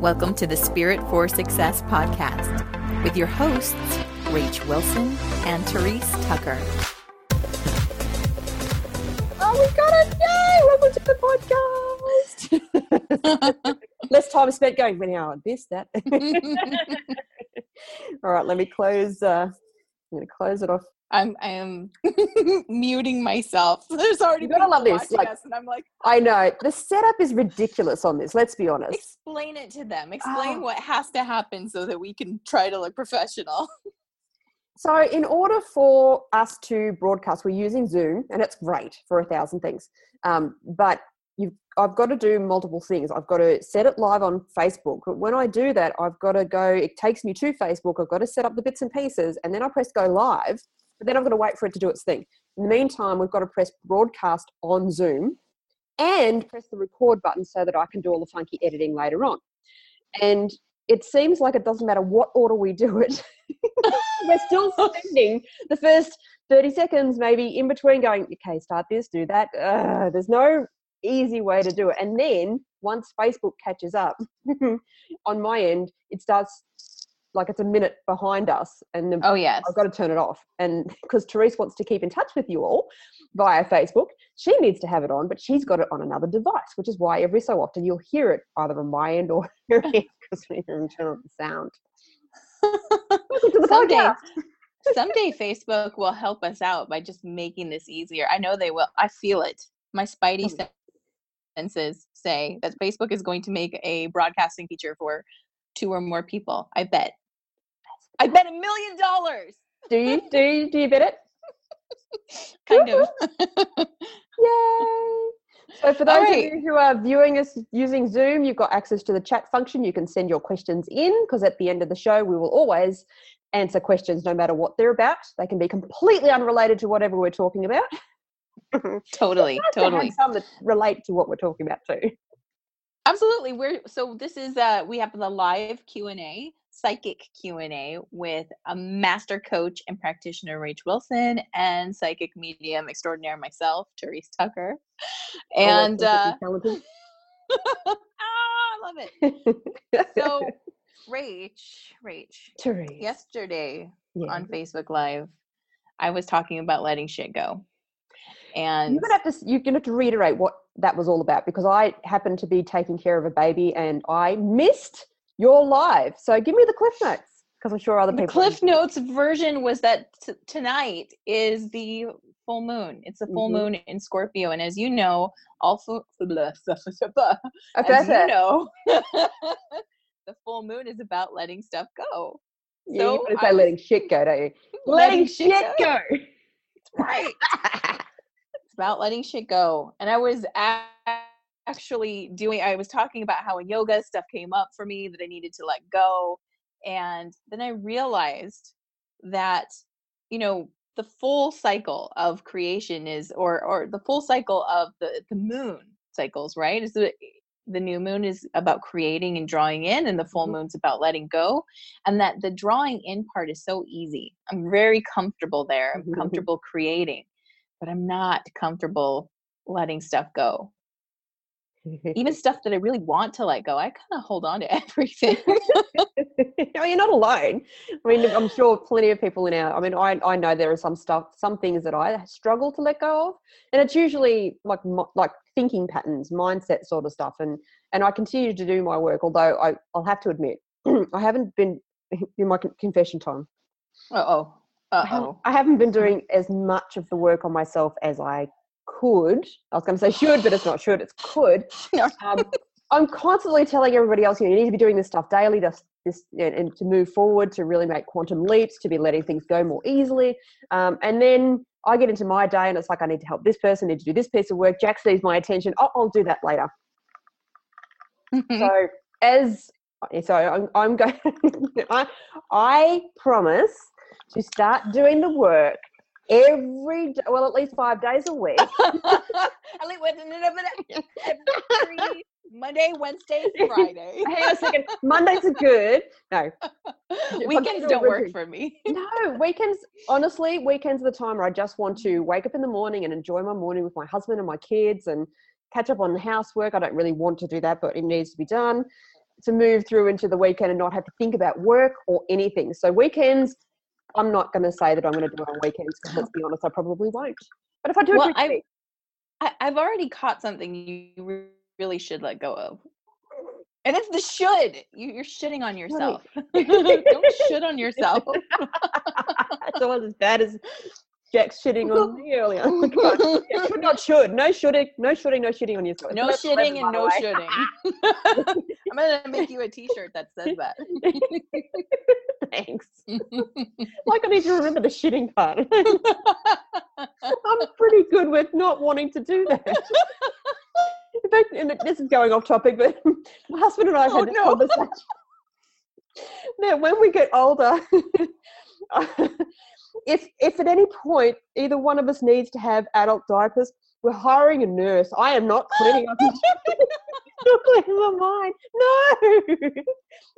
[0.00, 3.72] Welcome to the Spirit for Success podcast with your hosts,
[4.24, 6.58] Rach Wilson and Therese Tucker.
[9.40, 10.12] Oh, we got it!
[10.20, 10.60] Yay!
[10.66, 11.14] Welcome to the
[13.22, 13.76] podcast.
[14.10, 15.86] Less time spent going, when how I missed that.
[18.24, 19.22] All right, let me close.
[19.22, 19.54] Uh, I'm
[20.10, 20.82] going to close it off.
[21.12, 21.90] I'm I am
[22.68, 23.86] muting myself.
[23.90, 27.14] There's already You people love this, like- us, and I'm like, I know the setup
[27.20, 28.34] is ridiculous on this.
[28.34, 28.94] Let's be honest.
[28.98, 30.12] explain it to them.
[30.12, 30.60] Explain Oh.
[30.60, 33.68] what has to happen so that we can try to look professional.
[34.78, 39.24] So, in order for us to broadcast, we're using Zoom, and it's great for a
[39.24, 39.88] thousand things.
[40.22, 41.00] Um, but
[41.38, 43.10] you've, I've got to do multiple things.
[43.10, 45.00] I've got to set it live on Facebook.
[45.06, 46.74] But when I do that, I've got to go.
[46.74, 47.94] It takes me to Facebook.
[47.98, 50.60] I've got to set up the bits and pieces, and then I press go live.
[50.98, 52.24] But then I've got to wait for it to do its thing.
[52.56, 55.38] In the meantime, we've got to press broadcast on Zoom,
[55.98, 59.24] and press the record button so that I can do all the funky editing later
[59.24, 59.38] on.
[60.20, 60.50] And
[60.88, 63.22] it seems like it doesn't matter what order we do it.
[64.26, 66.16] We're still spending the first
[66.50, 69.48] 30 seconds maybe in between going, okay, start this, do that.
[69.58, 70.66] Ugh, there's no
[71.02, 71.96] easy way to do it.
[72.00, 74.16] And then once Facebook catches up
[75.26, 76.62] on my end, it starts
[77.36, 79.62] like it's a minute behind us and the Oh yes.
[79.68, 80.40] I've got to turn it off.
[80.58, 82.88] And because Therese wants to keep in touch with you all
[83.34, 86.72] via Facebook, she needs to have it on, but she's got it on another device,
[86.76, 89.84] which is why every so often you'll hear it either on my end or end
[89.92, 91.70] because we can turn on the sound.
[92.62, 94.14] Welcome to the Someday, podcast.
[94.94, 98.26] someday Facebook will help us out by just making this easier.
[98.30, 98.88] I know they will.
[98.98, 99.62] I feel it.
[99.92, 100.50] My spidey
[101.56, 105.22] senses say that Facebook is going to make a broadcasting feature for
[105.76, 106.68] two or more people.
[106.74, 107.12] I bet.
[108.18, 109.54] I bet a million dollars.
[109.90, 111.14] Do you do you, do you bet it?
[112.66, 113.08] Kind of.
[114.38, 115.26] Yay!
[115.80, 116.46] So for those right.
[116.46, 119.84] of you who are viewing us using Zoom, you've got access to the chat function.
[119.84, 122.48] You can send your questions in because at the end of the show, we will
[122.48, 123.04] always
[123.52, 125.18] answer questions no matter what they're about.
[125.38, 127.84] They can be completely unrelated to whatever we're talking about.
[129.12, 129.56] totally.
[129.56, 130.10] Nice to Totally.
[130.12, 132.10] some that relate to what we're talking about too.
[133.06, 133.52] Absolutely.
[133.52, 139.38] We're so this is uh we have the live Q&A, psychic Q&A with a master
[139.38, 144.74] coach and practitioner Rach Wilson and psychic medium extraordinaire myself, Therese Tucker.
[145.56, 146.34] And uh
[147.86, 149.56] ah, I love it.
[150.18, 150.50] So
[151.08, 153.00] Rach, Rach, Therese.
[153.00, 154.32] yesterday Yeah.
[154.32, 155.28] on Facebook Live,
[156.00, 157.64] I was talking about letting shit go.
[158.56, 161.46] And You're gonna have to you're gonna have to reiterate what that was all about
[161.46, 165.06] because I happened to be taking care of a baby and I missed
[165.38, 166.14] your live.
[166.18, 168.32] So give me the cliff notes because I'm sure other the people.
[168.32, 172.06] Cliff Notes version was that t- tonight is the
[172.44, 173.00] full moon.
[173.04, 173.52] It's the full Mhm.
[173.52, 175.98] moon in Scorpio, and as you know, all Okay,
[177.76, 182.40] as you know, the full moon is about letting stuff go.
[182.86, 184.50] Yeah, So you want to say letting shit go, don't you?
[184.86, 185.98] Letting Letting, shit shit go.
[186.98, 187.34] Right.
[188.76, 189.94] About letting shit go.
[190.00, 190.44] And I was
[191.66, 195.20] actually doing, I was talking about how in yoga stuff came up for me that
[195.22, 196.38] I needed to let go.
[196.84, 198.74] And then I realized
[199.22, 199.66] that,
[200.30, 205.22] you know, the full cycle of creation is, or, or the full cycle of the,
[205.30, 205.80] the moon
[206.12, 206.82] cycles, right?
[206.82, 207.12] Is the,
[207.66, 210.52] the new moon is about creating and drawing in, and the full Mhm.
[210.52, 211.64] moon's about letting go.
[212.06, 214.34] And that the drawing in part is so easy.
[214.50, 215.94] I'm very comfortable there.
[215.96, 216.14] I'm Mhm.
[216.14, 217.24] comfortable creating,
[217.80, 219.30] but I'm not comfortable
[219.66, 220.72] letting stuff go.
[222.16, 224.74] Even stuff that I really want to let go, I kind of hold on to
[224.82, 225.36] everything.
[226.74, 227.62] no, you're not alone.
[228.04, 229.74] I mean, I'm sure plenty of people in our.
[229.74, 232.80] I mean, I I know there are some stuff, some things that I struggle to
[232.80, 233.34] let go of,
[233.72, 234.80] and it's usually like
[235.14, 237.58] like thinking patterns, mindset sort of stuff, and
[237.92, 239.22] and I continue to do my work.
[239.22, 241.80] Although I I'll have to admit, I haven't been
[242.38, 243.46] in my confession time.
[244.10, 244.54] uh oh.
[244.92, 248.48] Uh I haven't- been doing as much of the work on myself as I
[248.86, 249.44] could.
[249.72, 251.00] I was going to say should, but it's not should.
[251.00, 251.64] It's could.
[251.92, 252.08] No.
[252.24, 252.38] Um,
[252.92, 255.58] I'm constantly telling everybody else, you, know, you need to be doing this stuff daily,
[255.58, 259.24] this, this, and, and to move forward, to really make quantum leaps, to be letting
[259.24, 260.36] things go more easily.
[260.70, 263.42] Um, and then I get into my day, and it's like I need to help
[263.42, 264.76] this person, need to do this piece of work.
[264.80, 265.74] Jack needs my attention.
[265.80, 266.68] Oh, I'll do that later.
[268.58, 268.88] So
[269.22, 269.70] as
[270.24, 271.18] so I'm, I'm going.
[271.90, 272.06] I,
[272.52, 273.72] I promise
[274.32, 275.76] to start doing the work
[276.28, 278.58] every well at least five days a week.
[278.58, 279.50] I
[279.86, 284.22] like what every Monday, Wednesday, Friday.
[284.26, 284.84] Hang on a second.
[285.02, 286.02] Mondays are good.
[286.32, 286.50] No,
[287.46, 288.80] Weekends don't work for me.
[288.86, 289.78] no weekends.
[290.08, 293.04] Honestly, weekends are the time where I just want to wake up in the morning
[293.04, 295.26] and enjoy my morning with my husband and my kids and
[295.72, 296.74] catch up on the housework.
[296.74, 298.84] I don't really want to do that, but it needs to be done
[299.44, 302.72] to move through into the weekend and not have to think about work or anything.
[302.72, 303.54] So weekends,
[304.14, 306.30] I'm not going to say that I'm going to do it on weekends because let's
[306.30, 307.36] be honest, I probably won't.
[307.82, 308.62] But if I do Well, the I-
[309.40, 311.48] I, I've already caught something you
[311.78, 312.78] really should let go of.
[313.84, 314.76] And it's the should.
[314.92, 316.22] You, you're shitting on yourself.
[316.54, 318.24] Don't shit on yourself.
[319.68, 320.58] it's almost as bad as
[321.36, 322.62] Jack's shitting on me earlier.
[322.64, 323.42] Oh.
[323.50, 324.32] Yeah, should not should.
[324.32, 324.88] No shooting.
[324.96, 325.42] No shooting.
[325.42, 326.14] No shooting on your yourself.
[326.14, 327.10] No That's shitting and no way.
[327.20, 327.48] shitting.
[328.90, 330.76] I'm gonna make you a T-shirt that says that.
[332.50, 332.86] Thanks.
[333.06, 335.58] Like I need to remember the shitting part.
[336.98, 339.66] I'm pretty good with not wanting to do that.
[341.22, 342.96] In fact, and this is going off topic, but
[343.50, 344.44] my husband and I have Oh, had this no.
[344.44, 344.88] conversation.
[346.60, 347.78] That when we get older,
[350.06, 353.72] if if at any point either one of us needs to have adult diapers,
[354.02, 355.10] we're hiring a nurse.
[355.16, 356.16] I am not cleaning up.
[357.46, 358.54] not cleaning my mind.
[358.74, 359.68] No,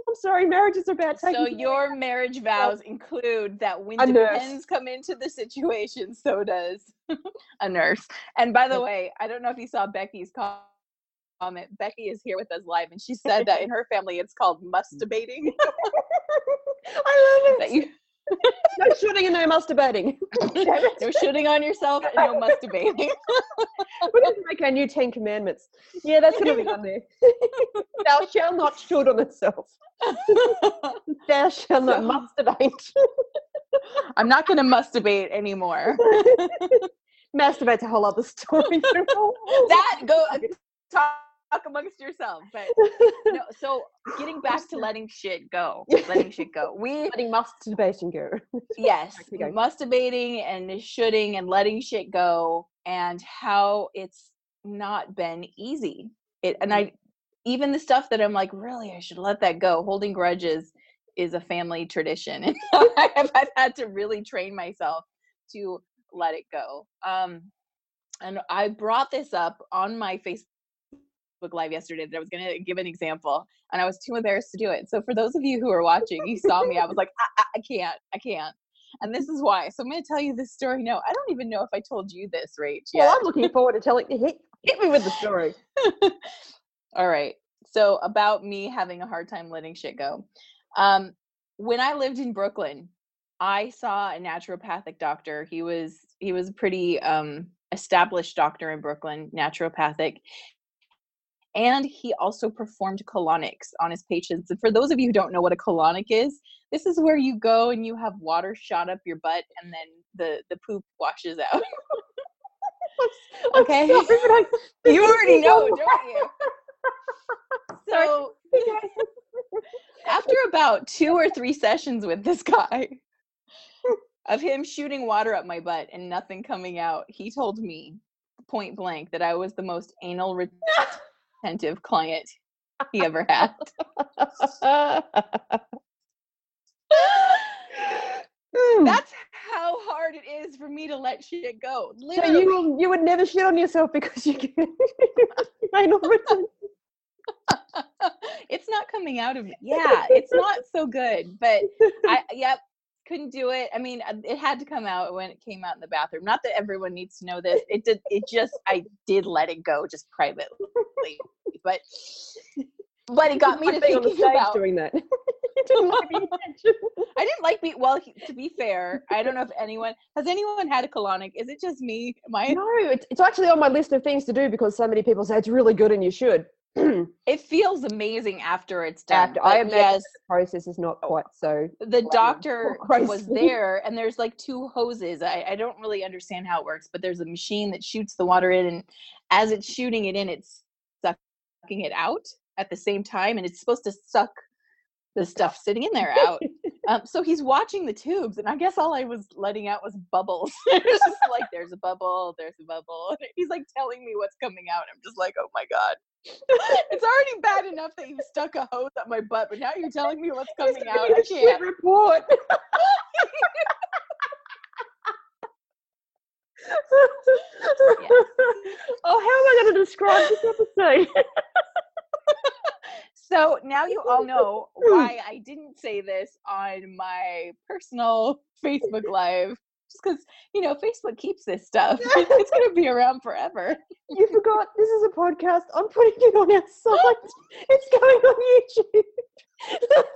[0.09, 0.47] I'm sorry.
[0.47, 1.35] Marriage is about taking.
[1.35, 6.81] so your marriage vows include that when depends come into the situation, so does
[7.61, 8.07] a nurse.
[8.39, 11.79] And by the way, I don't know if you saw Becky's comment.
[11.79, 14.61] Becky is here with us live, and she said that in her family it's called
[14.63, 15.53] mustabating.
[16.87, 17.89] I love it.
[18.79, 20.19] No shooting and no masturbating.
[21.01, 22.95] No shitting on yourself and no mustabating.
[24.13, 25.69] We're going to make our new Ten Commandments.
[26.05, 27.01] Yeah, that's going to be on there.
[28.07, 29.67] Thou shalt not shoot on itself.
[31.29, 32.93] Thou shalt not masturbate.
[34.17, 35.97] I'm not going to masturbate anymore.
[37.37, 38.79] Masturbate's a whole other story.
[38.81, 40.25] that go
[40.91, 41.15] talk,
[41.53, 42.43] talk amongst yourself.
[42.53, 42.67] But
[43.27, 43.85] no, so
[44.19, 46.75] getting back to letting shit go, letting shit go.
[46.79, 48.31] We Letting masturbation go.
[48.79, 54.31] yes, masturbating and shooting and letting shit go, and how it's
[54.65, 56.11] not been easy.
[56.43, 56.93] It and I
[57.45, 59.83] even the stuff that I'm like, really, I should let that go.
[59.83, 60.73] Holding grudges
[61.17, 62.57] is a family tradition, and
[62.97, 65.05] I've had to really train myself
[65.53, 66.87] to let it go.
[67.07, 67.43] Um,
[68.21, 70.45] and I brought this up on my Facebook
[71.53, 74.51] Live yesterday that I was going to give an example, and I was too embarrassed
[74.53, 74.89] to do it.
[74.89, 76.79] So for those of you who are watching, you saw me.
[76.79, 78.55] I was like, I, I, I can't, I can't.
[79.01, 79.69] And this is why.
[79.69, 80.83] So I'm going to tell you this story.
[80.83, 82.89] No, I don't even know if I told you this, Rach.
[82.95, 84.07] Well, I'm looking forward to telling.
[84.09, 85.55] Hit, hit me with the story.
[86.95, 87.35] All right.
[87.71, 90.27] So about me having a hard time letting shit go.
[90.77, 91.13] Um,
[91.59, 92.89] when I lived in Brooklyn,
[93.41, 95.47] I saw a naturopathic doctor.
[95.51, 100.19] He was he was a pretty um, established doctor in Brooklyn, naturopathic,
[101.59, 104.49] and he also performed colonics on his patients.
[104.51, 106.41] And for those of you who don't know what a colonic is,
[106.71, 109.89] this is where you go and you have water shot up your butt, and then
[110.15, 111.63] the the poop washes out.
[113.55, 113.87] Okay.
[113.87, 114.45] sorry, I-
[114.87, 116.29] you already know, don't you?
[117.89, 118.35] So
[120.07, 122.89] after about two or three sessions with this guy
[124.29, 127.95] of him shooting water up my butt and nothing coming out, he told me
[128.49, 130.35] point blank that I was the most anal
[131.43, 132.29] retentive client
[132.93, 133.55] he ever had.
[138.57, 138.85] Hmm.
[138.85, 139.13] That's
[139.53, 141.93] how hard it is for me to let shit go.
[142.15, 144.53] so you you would never shit on yourself because you can.
[145.77, 146.47] anal retention.
[148.49, 149.55] it's not coming out of me.
[149.61, 151.63] Yeah, it's not so good, but
[152.07, 152.61] I yep,
[153.09, 153.71] couldn't do it.
[153.75, 156.25] I mean, it had to come out when it came out in the bathroom.
[156.25, 157.61] Not that everyone needs to know this.
[157.69, 160.47] It did it just I did let it go just privately.
[161.65, 161.81] But
[163.07, 164.95] but it got me to Like being on the thinking about doing that.
[164.95, 166.73] You didn't like the attention.
[167.17, 170.69] I didn't like be well to be fair, I don't know if anyone has anyone
[170.69, 171.33] had a colonic.
[171.35, 172.15] Is it just me?
[172.29, 174.87] My I No, it's, it's actually on my list of things to do because so
[174.87, 176.47] many people say it's really good and you should.
[177.27, 179.31] it feels amazing after it's done.
[179.31, 181.69] After, I imagine yes, the process is not quite so.
[181.81, 185.23] the doctor was there and there's like two hoses.
[185.23, 188.27] I, I don't really understand how it works but there's a machine that shoots the
[188.27, 188.85] water in and
[189.31, 190.63] as it's shooting it in it's
[191.05, 192.27] sucking it out
[192.59, 194.31] at the same time and it's supposed to suck
[195.17, 196.41] the stuff sitting in there out.
[196.87, 199.95] Um, so he's watching the tubes and i guess all i was letting out was
[200.11, 200.51] bubbles.
[200.69, 203.15] It was just like there's a bubble there's a bubble.
[203.37, 204.85] He's like telling me what's coming out.
[204.91, 205.97] I'm just like oh my god
[206.91, 209.91] it's already bad enough that you stuck a hose up my butt but now you're
[209.91, 212.25] telling me what's coming out i It's a shit can't report.
[219.05, 221.09] oh, how am I going to describe this episode?
[223.31, 229.59] So now you all know why I didn't say this on my personal Facebook Live
[229.91, 231.99] just because you know Facebook keeps this stuff.
[232.03, 233.77] it's gonna be around forever.
[234.11, 235.63] You forgot this is a podcast.
[235.75, 237.31] I'm putting it on our site.
[237.69, 239.05] it's going on YouTube.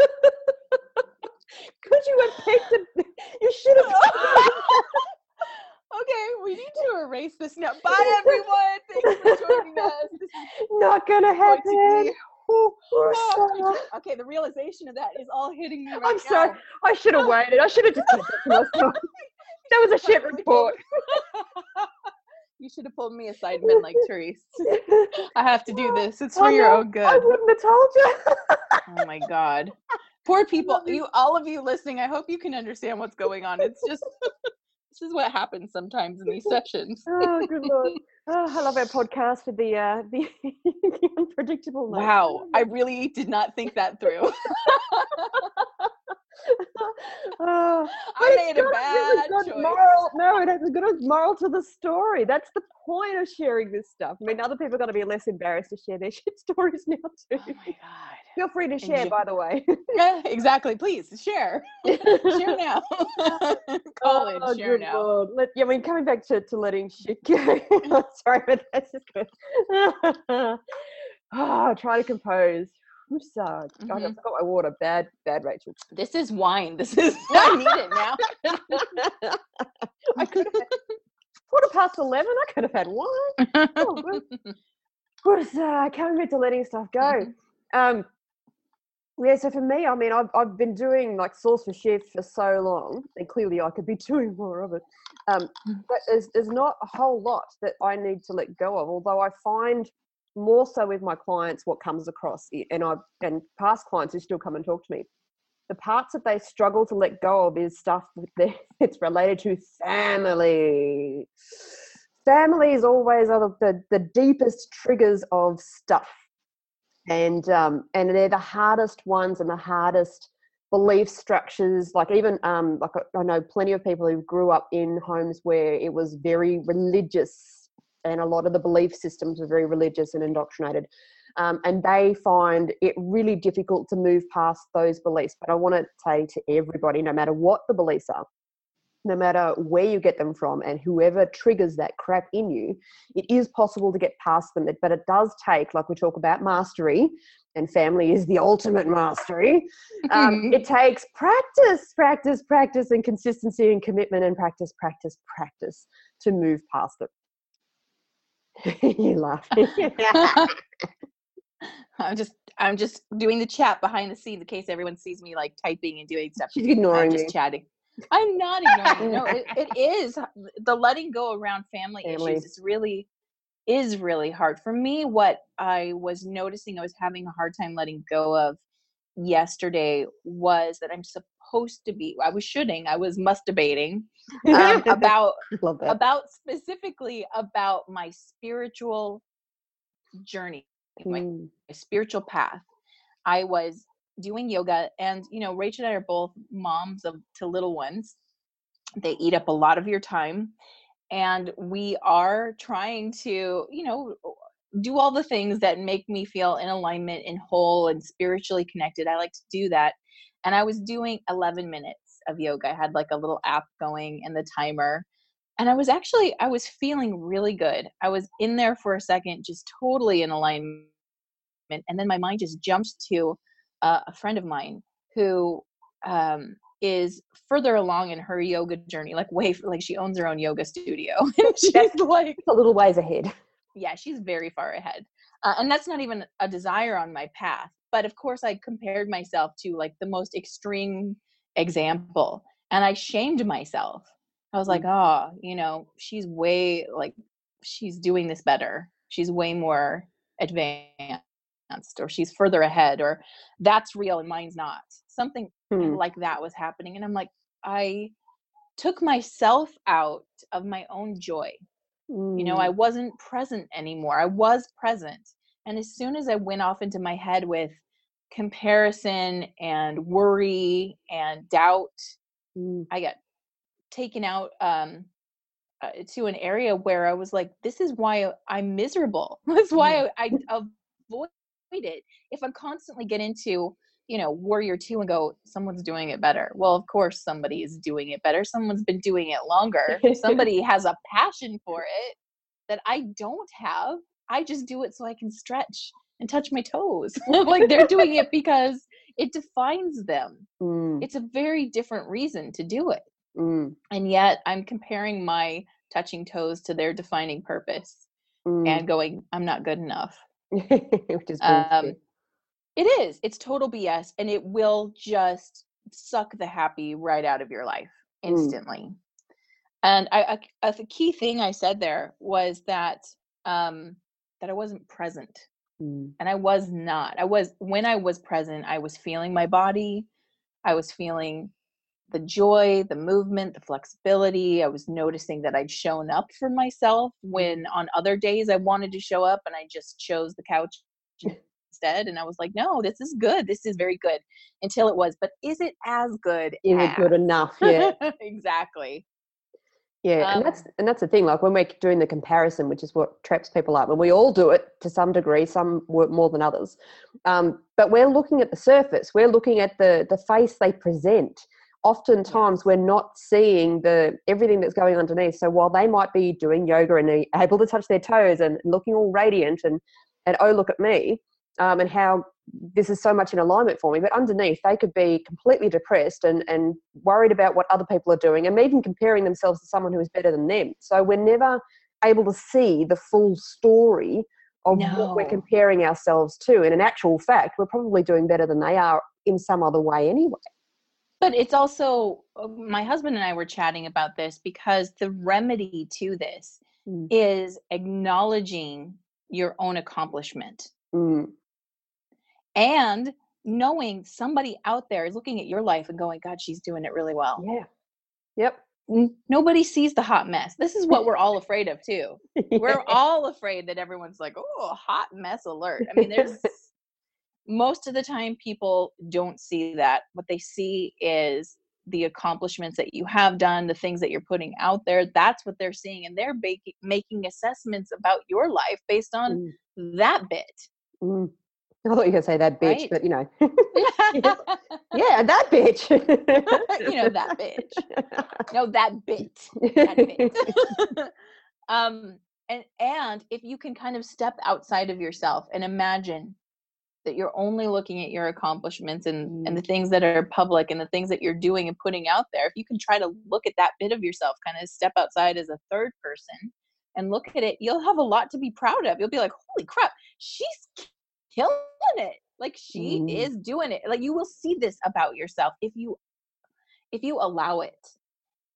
[1.83, 3.05] could you have picked, and
[3.41, 3.93] you should have.
[6.01, 7.73] okay, we need to erase this now.
[7.83, 8.81] Bye, everyone.
[8.91, 10.09] Thanks for joining us.
[10.73, 12.13] Not gonna happen.
[12.51, 16.23] Oh, Oh, okay, the realization of that is all hitting me right I'm now.
[16.29, 16.59] sorry.
[16.85, 17.59] I should have waited.
[17.59, 18.07] I should have just
[19.73, 19.91] kept it to myself.
[19.91, 20.75] That was a shit report.
[22.59, 24.45] you should have pulled me aside and been like, Therese,
[25.37, 26.21] I have to do this.
[26.21, 27.05] It's for your own good.
[27.05, 28.15] I wouldn't have told you.
[28.99, 29.73] Oh my god.
[30.25, 33.61] Poor people, you all of you listening, I hope you can understand what's going on.
[33.61, 34.05] It's just
[34.91, 37.03] this is what happens sometimes in these sessions.
[37.09, 37.93] oh, good lord.
[38.29, 41.91] Oh, I love our podcast with the uh, the, the unpredictable.
[41.91, 44.31] Wow, I really did not think that through.
[47.41, 47.89] Oh,
[48.21, 49.63] but I made a really bad good choice.
[49.63, 52.25] Moral, no, it has a good moral to the story.
[52.25, 54.19] That's the point of sharing this stuff.
[54.21, 56.85] I mean, other people are going to be less embarrassed to share their shit stories
[56.87, 56.97] now
[57.31, 57.39] too.
[57.39, 58.17] Oh my god.
[58.35, 59.65] Feel free to share, Enjoy- by the way.
[59.95, 60.75] Yeah, exactly.
[60.77, 61.63] Please share.
[61.87, 62.83] Share now.
[64.03, 65.03] College, Oh, share now.
[65.03, 65.29] Lord.
[65.35, 67.37] Let, yeah, I mean, coming back to, to letting shit go.
[68.27, 69.27] Sorry, but that's just good.
[71.33, 72.69] oh, try to compose.
[73.13, 74.15] Who's God, I Mhm.
[74.15, 74.75] forgot my water.
[74.81, 75.75] Bad, bad, Rachel.
[75.91, 76.79] This is wine.
[76.79, 78.17] This is I need it now.
[80.17, 80.69] I could have
[81.51, 82.33] quarter past eleven.
[82.49, 83.69] I could have had wine.
[83.77, 84.01] Oh,
[85.27, 85.59] good.
[85.61, 87.01] Uh, coming back to letting stuff go?
[87.01, 87.35] Mhm.
[87.75, 88.07] Um,
[89.23, 89.37] yeah.
[89.37, 92.61] So for me, I mean, I've I've been doing like Source for Shift for so
[92.63, 94.83] long, and clearly I could be doing more of it.
[95.29, 95.85] Um, Mm.
[95.87, 98.89] but there's there's not a whole lot that I need to let go of.
[98.89, 99.87] Although I find
[100.37, 104.39] more so with my clients what comes across, and I and past clients who still
[104.39, 105.05] come and talk to me.
[105.69, 108.05] The parts that they struggle to let go of is stuff
[108.37, 111.29] that it's related to family.
[112.25, 116.09] Families always are the, the, the deepest triggers of stuff
[117.09, 120.31] and um, and they're the hardest ones and the hardest
[120.71, 121.93] belief structures.
[121.95, 125.75] Like even um, like I know plenty of people who grew up in homes where
[125.75, 127.62] it was very religious,
[128.05, 130.87] and a lot of the belief systems are very religious and indoctrinated.
[131.37, 135.37] Um, and they find it really difficult to move past those beliefs.
[135.41, 138.27] But I want to say to everybody, no matter what the beliefs are,
[139.05, 142.79] no matter where you get them from, and whoever triggers that crap in you,
[143.17, 144.69] it is possible to get past them.
[144.81, 147.11] But it does take, like we talk about mastery,
[147.55, 149.65] and family is the ultimate mastery.
[150.11, 155.87] Um, it takes practice, practice, practice, and consistency and commitment, and practice, practice, practice
[156.23, 157.11] to move past it.
[158.83, 159.69] you laughing?
[161.99, 165.35] I'm just I'm just doing the chat behind the scenes in case everyone sees me
[165.37, 166.51] like typing and doing stuff.
[166.53, 167.33] She's I'm ignoring just me.
[167.33, 167.67] chatting.
[168.11, 169.13] I'm not ignoring.
[169.13, 170.27] No, it, it is uh,
[170.65, 172.45] the letting go around family, issues.
[172.45, 173.09] Is really
[173.67, 175.05] is really hard for me.
[175.05, 178.57] What I was noticing, I was having a hard time letting go of
[179.17, 181.05] yesterday was that I'm
[181.53, 182.17] supposed to be.
[182.25, 184.05] I was shooting I was masturbating
[184.53, 185.35] um, about
[185.89, 189.23] about specifically about my spiritual
[190.25, 190.67] journey
[191.09, 192.61] my Mm, my spiritual path.
[193.27, 193.87] I was
[194.21, 198.17] doing yoga, and you know, rachel and I are both moms of to little ones.
[198.97, 200.53] They eat up a lot of your time,
[201.11, 204.15] and we are trying to, you know,
[204.81, 209.07] do all the things that make me feel in alignment and whole and spiritually connected.
[209.07, 209.95] I like to do that,
[210.45, 212.71] and I was doing 11 minutes of yoga.
[212.71, 215.05] I had like a little app going and the timer.
[215.59, 217.89] And I was actually I was feeling really good.
[218.03, 220.87] I was in there for a second, just totally in alignment
[221.89, 223.37] and then my mind just jumped to
[223.83, 224.83] uh, a friend of mine
[225.15, 225.61] who
[226.07, 230.39] um, is further along in her yoga journey like way like she owns her own
[230.39, 233.33] yoga studio and she's like a little ways ahead.
[233.75, 235.05] yeah she's very far ahead
[235.45, 239.09] uh, and that's not even a desire on my path but of course i compared
[239.09, 241.15] myself to like the most extreme
[241.57, 244.03] example and i shamed myself.
[244.55, 247.15] I was like oh you know she's way like
[247.63, 248.89] she's doing this better.
[249.09, 250.05] She's way more
[250.41, 253.23] advanced or she's further ahead or
[253.61, 254.81] that's real and mine's not.
[255.07, 255.95] Something Hmm.
[255.95, 257.31] like that was happening and i'm like
[257.65, 258.11] i
[258.77, 261.51] took myself out of my own joy.
[262.09, 262.61] You know Mm.
[262.67, 264.21] i wasn't present anymore.
[264.21, 265.27] I was present
[265.67, 267.71] and as soon as i went off into my head with
[268.35, 271.91] comparison and worry and doubt
[272.59, 272.87] Mm.
[272.91, 273.15] i got
[273.91, 275.07] taken out um
[275.81, 279.41] uh, to an area where i was like this is why i'm miserable.
[279.47, 280.57] That's why i, I
[281.11, 281.29] avoid
[281.73, 282.03] it.
[282.31, 283.75] If i constantly get into
[284.09, 286.53] you know warrior two and go someone's doing it better.
[286.55, 288.45] Well of course somebody is doing it better.
[288.45, 289.99] Someone's been doing it longer.
[290.15, 292.17] Somebody has a passion for it
[292.69, 293.99] that i don't have
[294.33, 297.15] i just do it so i can stretch and touch my toes.
[297.29, 298.87] Like they're doing it because
[299.17, 300.47] it defines them.
[300.63, 303.03] Mm, it's a very different reason to do it.
[303.37, 308.07] Mm, and yet i'm comparing my touching toes to their defining purpose
[308.47, 308.69] mm.
[308.69, 310.19] and going i'm not good enough.
[310.51, 311.95] Which is um,
[312.77, 313.19] it is.
[313.23, 317.91] It's total bs and it will just suck the happy right out of your life
[318.25, 318.31] Mm.
[318.31, 318.91] instantly.
[319.83, 323.05] And I, I a key thing i said there was that
[323.45, 323.97] um
[324.43, 325.39] that i wasn't present.
[325.83, 327.15] Mm, and i was not.
[327.19, 330.05] I was when i was present i was feeling my body.
[330.65, 331.51] I was feeling
[332.11, 334.63] the joy the movement the flexibility.
[334.63, 338.93] I was noticing that i'd shown up for myself when on other days i wanted
[338.93, 340.83] to show up and i just chose the couch
[341.23, 342.09] instead.
[342.09, 343.47] And i was like no this is good.
[343.47, 344.21] This is very good.
[344.61, 345.17] Until it was.
[345.21, 347.57] But is it as good is it good enough?
[347.63, 347.93] Yeah.
[348.21, 349.07] Exactly
[350.03, 351.25] Yeah, Um, and that's and that's the thing.
[351.25, 354.33] Like when we're doing the comparison, which is what traps people up, and we all
[354.33, 355.47] do it to some degree.
[355.47, 356.77] Some work more than others,
[357.25, 359.13] um, but we're looking at the surface.
[359.15, 361.47] We're looking at the the face they present.
[361.85, 365.37] Oftentimes, we're not seeing the everything that's going underneath.
[365.37, 368.95] So while they might be doing yoga and able to touch their toes and looking
[368.95, 369.81] all radiant and
[370.27, 371.21] and oh look at me,
[371.61, 372.25] um, and how
[372.75, 374.01] this is so much in alignment for me.
[374.01, 378.17] But underneath, they could be completely depressed and, and worried about what other people are
[378.19, 380.73] doing and even comparing themselves to someone who is better than them.
[380.81, 381.61] So we're never
[382.05, 384.25] able to see the full story
[384.65, 386.63] of what we're comparing ourselves to.
[386.63, 390.09] And in actual fact, we're probably doing better than they are in some other way
[390.09, 390.39] anyway.
[391.21, 395.89] But it's also, uh, my husband and I were chatting about this because the remedy
[395.99, 397.07] to this Mm.
[397.13, 398.95] is acknowledging
[399.29, 401.33] your own accomplishment Mm,
[402.55, 403.13] and
[403.45, 406.93] knowing somebody out there is looking at your life and going, God, she's doing it
[406.93, 407.43] really well.
[407.47, 407.65] yeah.
[408.37, 408.59] Yep.
[409.29, 410.55] Nobody sees the hot mess.
[410.59, 412.17] This is what we're all afraid of, too.
[412.51, 415.87] We're all afraid that everyone's like, oh, hot mess alert.
[415.91, 416.39] I mean, there's
[417.47, 420.03] most of the time people don't see that.
[420.15, 424.53] What they see is the accomplishments that you have done, the things that you're putting
[424.61, 425.07] out there.
[425.15, 426.07] That's what they're seeing.
[426.07, 429.41] And they're making making assessments about your life based on
[429.79, 430.53] Mm, that bit.
[431.03, 431.31] mm.
[431.87, 432.91] I thought you were going to say that bitch, Right?
[432.91, 433.29] but you know.
[434.95, 435.91] yeah, that bitch.
[436.81, 438.53] you know, that bitch.
[438.53, 439.39] No, that bit.
[439.75, 441.13] That bit.
[441.69, 442.19] um,
[442.49, 446.35] and and if you can kind of step outside of yourself and imagine
[447.05, 450.81] that you're only looking at your accomplishments and and the things that are public and
[450.81, 453.47] the things that you're doing and putting out there if you can try to look
[453.47, 456.53] at that bit of yourself kind of step outside as a third person
[456.97, 459.33] and look at it you'll have a lot to be proud of you'll be like
[459.49, 460.87] holy crap she's
[461.35, 461.57] killing
[461.97, 462.17] it.
[462.39, 463.11] Like she Mm.
[463.11, 463.83] is doing it.
[463.89, 465.99] Like you will see this about yourself if you
[466.93, 467.75] if you allow it.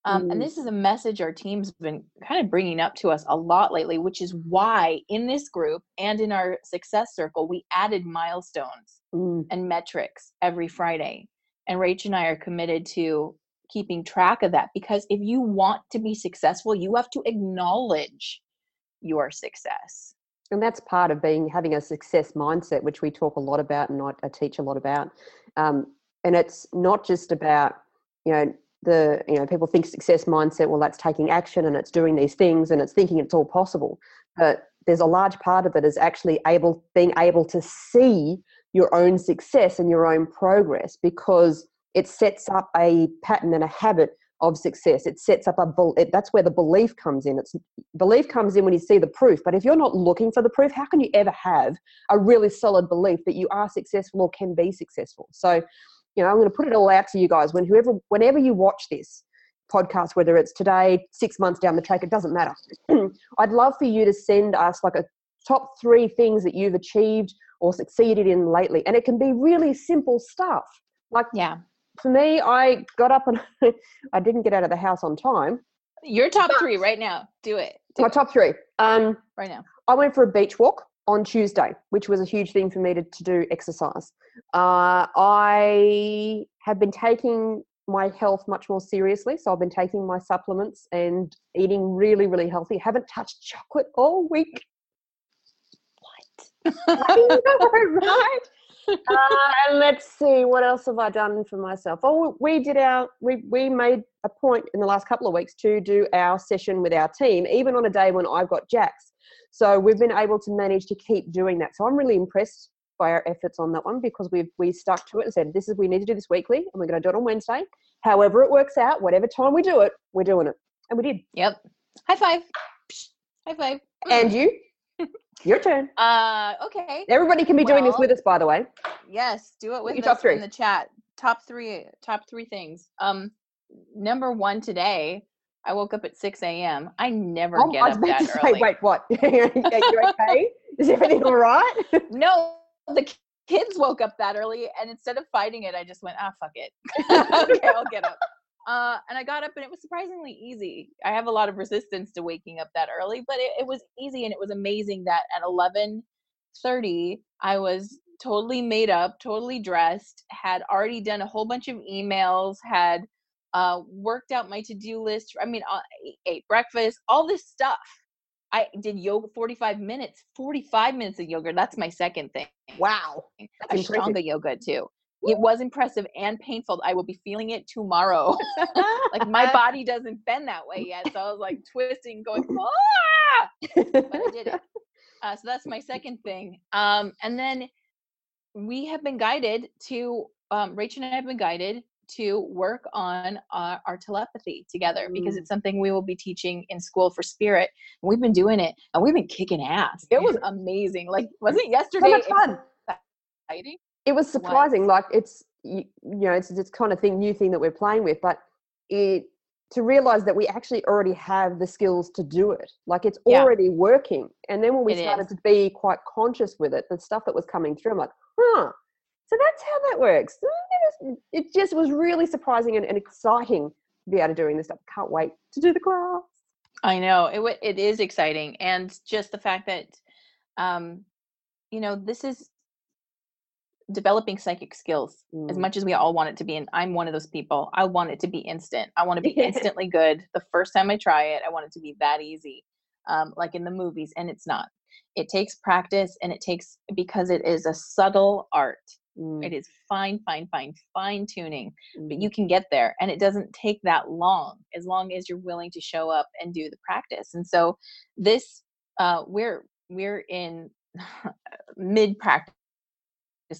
[0.05, 0.31] Um, Mm.
[0.33, 3.35] and this is a message our team's been kind of bringing up to us a
[3.35, 8.05] lot lately which is why in this group and in our success circle we added
[8.05, 11.27] milestones Mm, and metrics every friday.
[11.67, 13.35] And rach and i are committed to
[13.69, 18.41] keeping track of that because if you want to be successful you have to acknowledge
[19.01, 20.13] your success
[20.51, 23.89] and that's part of being having a success mindset which we talk a lot about
[23.89, 25.11] and I, I teach a lot about.
[25.55, 25.87] Um,
[26.23, 27.75] and it's not just about
[28.25, 31.91] you know the you know people think success mindset well that's taking action and it's
[31.91, 33.99] doing these things and it's thinking it's all possible.
[34.35, 38.37] But there's a large part of it is actually able being able to see
[38.73, 43.67] your own success and your own progress because it sets up a pattern and a
[43.67, 45.05] habit of success.
[45.05, 47.39] It sets up a it, that's where the belief comes in.
[47.39, 47.55] It's
[47.97, 50.49] belief comes in when you see the proof but if you're not looking for the
[50.49, 51.75] proof how can you ever have
[52.11, 55.27] a really solid belief that you are successful or can be successful?
[55.31, 55.61] So
[56.15, 57.53] you know i'm going to put it all out to you guys.
[57.53, 59.23] When whoever whenever you watch this
[59.73, 62.53] podcast whether it's today six months down the track it doesn't matter.
[63.39, 65.03] I'd love for you to send us like a
[65.47, 69.73] top three things that you've achieved or succeeded in lately and it can be really
[69.73, 70.65] simple stuff.
[71.11, 71.57] Like yeah
[72.01, 73.41] for me i got up and
[74.13, 75.59] i didn't get out of the house on time
[76.03, 79.63] your top three right now do it do my it top three um right now
[79.87, 82.93] I went for a beach walk on Tuesday, which was a huge thing for me
[82.93, 84.11] to, to do exercise.
[84.53, 89.37] Uh, I have been taking my health much more seriously.
[89.37, 92.77] So I've been taking my supplements and eating really, really healthy.
[92.77, 94.65] Haven't touched chocolate all week.
[96.87, 97.07] What?
[97.07, 98.39] I know, right?
[98.87, 99.17] Uh,
[99.67, 101.99] and let's see, what else have I done for myself?
[102.03, 105.53] Oh, we did our, we, we made a point in the last couple of weeks
[105.55, 109.11] to do our session with our team, even on a day when I've got jacks.
[109.51, 111.75] So we've been able to manage to keep doing that.
[111.75, 115.19] So I'm really impressed by our efforts on that one because we we stuck to
[115.19, 117.05] it and said this is we need to do this weekly and we're going to
[117.05, 117.63] do it on Wednesday.
[118.01, 120.55] However it works out, whatever time we do it, we're doing it,
[120.89, 121.21] and we did.
[121.33, 121.57] Yep.
[122.07, 122.41] High five.
[123.47, 123.79] High five.
[124.09, 124.51] And you,
[125.43, 125.89] your turn.
[125.97, 127.05] Uh, okay.
[127.09, 128.65] Everybody can be doing this with us, by the way.
[129.09, 130.89] Yes, do it with your us in the chat.
[131.17, 131.85] Top three.
[132.01, 132.89] Top three things.
[132.99, 133.31] Um,
[133.95, 135.25] number one today.
[135.65, 136.91] I woke up at six a.m.
[136.97, 138.61] I never Oh, get I was up about that to say, early.
[138.61, 139.05] wait, what?
[139.21, 140.49] Are you okay?
[140.79, 141.73] Is everything all right?
[142.09, 142.55] No,
[142.87, 143.05] the
[143.47, 146.51] kids woke up that early, and instead of fighting it, I just went, ah, fuck
[146.55, 146.71] it.
[147.11, 148.17] okay, I'll get up.
[148.67, 150.89] Uh, and I got up, and it was surprisingly easy.
[151.05, 153.81] I have a lot of resistance to waking up that early, but it, it was
[153.99, 156.03] easy, and it was amazing that at eleven
[156.61, 161.77] thirty, I was totally made up, totally dressed, had already done a whole bunch of
[161.77, 163.03] emails, had
[163.53, 165.35] uh, worked out my to-do list.
[165.41, 165.79] I mean, uh,
[166.25, 167.79] ate- breakfast, all this stuff.
[168.51, 171.53] I did yoga 45 minutes, 45 minutes of yoga.
[171.53, 172.47] That's my second thing.
[172.77, 173.25] Wow.
[173.69, 173.89] That's.
[173.89, 174.87] Ashtanga yoga too.
[175.27, 176.81] It was impressive and painful.
[176.85, 178.37] I will be feeling it tomorrow.
[179.13, 181.11] like my body doesn't bend that way yet.
[181.13, 183.49] So I was like twisting, going, ah!
[183.75, 184.61] but I did it.
[185.23, 186.59] Uh, so that's my second thing.
[186.73, 187.67] Um, and then
[188.53, 193.39] we have been guided to, um, Rachel and I have been guided to work on
[193.51, 195.39] uh, our telepathy together because Mm.
[195.39, 197.71] it's something we will be teaching in school for spirit.
[198.03, 200.05] And we've been doing it and we've been kicking ass.
[200.11, 201.09] It was amazing.
[201.09, 202.11] Like, wasn't yesterday?
[202.11, 202.59] so much fun.
[203.49, 203.77] exciting?
[204.07, 204.87] It was surprising.
[204.87, 208.03] Like it's you, you know it's this kind of thing, new thing that we're playing
[208.03, 208.39] with, but
[208.89, 209.25] it
[209.71, 212.71] to realize that we actually already have the skills to do it.
[212.85, 213.41] Like it's Yeah.
[213.41, 214.29] already working.
[214.47, 215.35] And then when we It started is.
[215.35, 218.71] to be quite conscious with it, the stuff that was coming through, I'm like, huh.
[219.25, 220.39] So that's how that works.
[221.33, 223.69] It just was really surprising and, and exciting
[224.05, 224.79] to be able to doing this stuff.
[224.93, 226.21] Can't wait to do the class.
[226.83, 227.59] I know it.
[227.61, 229.99] It is exciting, and just the fact that,
[230.55, 231.03] um,
[231.71, 232.49] you know, this is
[233.91, 235.61] developing psychic skills as Mm.
[235.61, 236.55] much as we all want it to be.
[236.57, 237.69] And I'm one of those people.
[237.73, 238.91] I want it to be instant.
[238.97, 241.43] I want to be instantly good the first time I try it.
[241.47, 242.63] I want it to be that easy,
[243.07, 244.67] um, like in the movies, and it's not.
[245.15, 248.79] It takes practice, and it takes because it is a subtle art.
[249.17, 251.73] Mm, It is fine, fine, fine, fine tuning
[252.09, 252.21] but mm.
[252.21, 255.71] you can get there and it doesn't take that long as long as you're willing
[255.71, 257.77] to show up and do the practice and so
[258.15, 258.61] this
[258.99, 260.69] uh we're we're in
[261.77, 262.53] mid practice